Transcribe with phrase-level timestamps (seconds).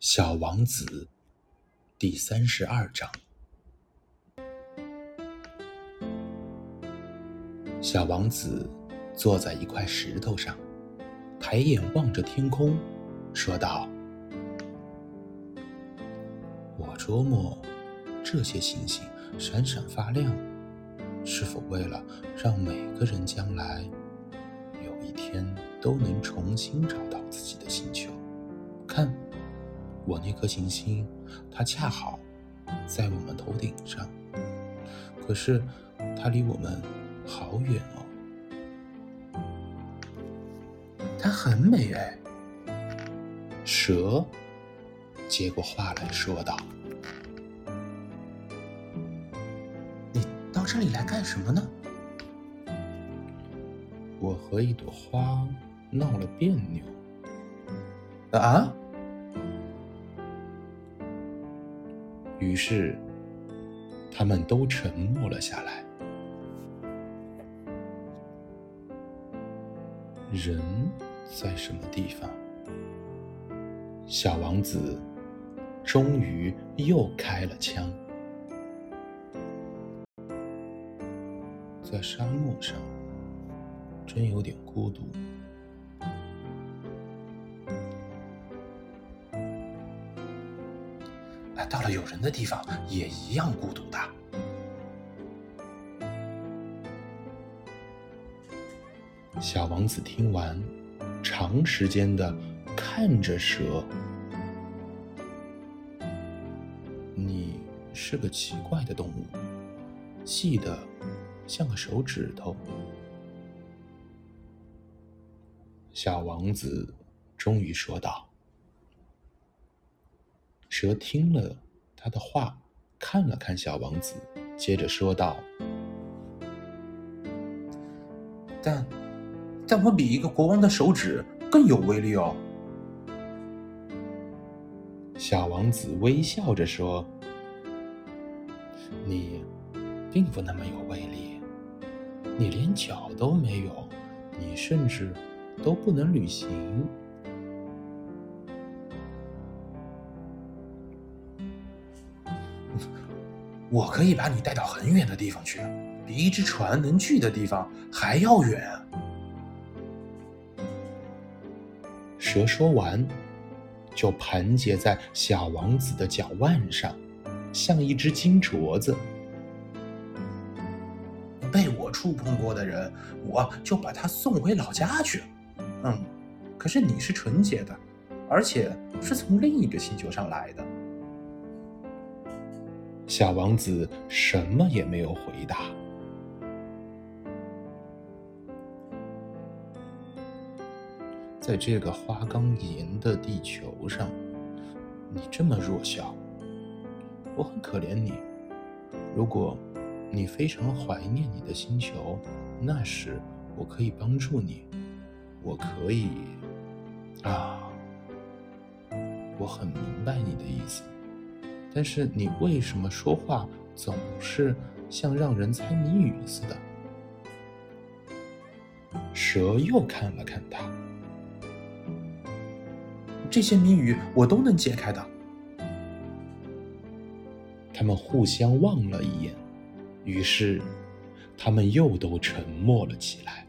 [0.00, 1.06] 小王子
[1.98, 3.06] 第三十二章。
[7.82, 8.66] 小王子
[9.14, 10.56] 坐在一块石头上，
[11.38, 12.78] 抬眼望着天空，
[13.34, 13.86] 说道
[16.80, 17.58] ：“我琢磨，
[18.24, 19.04] 这些星星
[19.38, 20.34] 闪闪发亮，
[21.26, 22.02] 是否为了
[22.42, 23.84] 让每个人将来
[24.82, 25.46] 有一天
[25.78, 28.10] 都能重新找到自己的星球？
[28.86, 29.14] 看。”
[30.10, 31.06] 我那颗行星，
[31.52, 32.18] 它恰好
[32.84, 34.04] 在我们头顶上，
[35.24, 35.62] 可是
[36.20, 36.82] 它离我们
[37.24, 38.02] 好远哦。
[41.16, 42.18] 它很美哎。
[43.64, 44.24] 蛇
[45.28, 46.56] 接过话来说道
[50.12, 51.62] ：“你到这里来干什么呢？”
[54.18, 55.46] 我和一朵花
[55.88, 56.82] 闹了别扭。
[58.32, 58.74] 啊？
[62.40, 62.96] 于是，
[64.10, 65.84] 他们都沉默了下来。
[70.32, 70.60] 人
[71.26, 72.30] 在什么地方？
[74.06, 74.98] 小王子
[75.84, 77.92] 终于又开了枪。
[81.82, 82.76] 在沙漠上，
[84.06, 85.02] 真有点孤独。
[91.66, 93.98] 到了有人的地方，也一样孤独的。
[99.40, 100.62] 小王子听完，
[101.22, 102.34] 长时间的
[102.76, 103.82] 看着蛇。
[107.14, 107.60] 你
[107.94, 109.26] 是个奇怪的动物，
[110.24, 110.78] 细的
[111.46, 112.54] 像个手指头。
[115.92, 116.94] 小王子
[117.36, 118.29] 终于说道。
[120.70, 121.54] 蛇听了
[121.96, 122.56] 他的话，
[122.96, 124.14] 看了看小王子，
[124.56, 125.36] 接着说道
[128.62, 128.86] ：“但，
[129.66, 132.36] 但我比一个国王的手指更有威力哦。”
[135.18, 137.04] 小王子微笑着说
[139.04, 139.42] ：“你
[140.12, 141.40] 并不那么有威力，
[142.38, 143.88] 你连脚都没有，
[144.38, 145.12] 你甚至
[145.64, 146.48] 都不能旅行。”
[153.70, 155.60] 我可以把你带到很远的地方去，
[156.04, 158.68] 比一只船能去的地方还要远。
[162.18, 163.06] 蛇说完，
[163.94, 166.94] 就盘结在小王子的脚腕上，
[167.52, 168.94] 像一只金镯子。
[171.52, 172.92] 被我触碰过的人，
[173.26, 175.22] 我就把他送回老家去。
[175.84, 175.98] 嗯，
[176.58, 177.76] 可是你是纯洁的，
[178.28, 178.70] 而且
[179.00, 180.64] 是从另一个星球上来的。
[183.10, 185.62] 小王子什么也没有回答。
[191.40, 194.08] 在这个花岗岩的地球上，
[195.12, 196.14] 你这么弱小，
[197.34, 198.12] 我很可怜你。
[199.16, 199.58] 如果
[200.12, 202.16] 你非常怀念你的星球，
[202.60, 203.20] 那时
[203.56, 204.62] 我可以帮助你。
[205.42, 206.10] 我可以
[207.24, 207.58] 啊，
[209.36, 210.84] 我很明白你的意思。
[211.72, 214.54] 但是你为什么说话总是
[214.88, 216.56] 像让人猜谜语似的？
[219.14, 220.64] 蛇又看了看他，
[223.30, 225.06] 这些谜语我都能解开的。
[227.72, 229.34] 他们互相望了一眼，
[230.04, 230.60] 于是
[231.38, 233.46] 他们又都沉默了起来。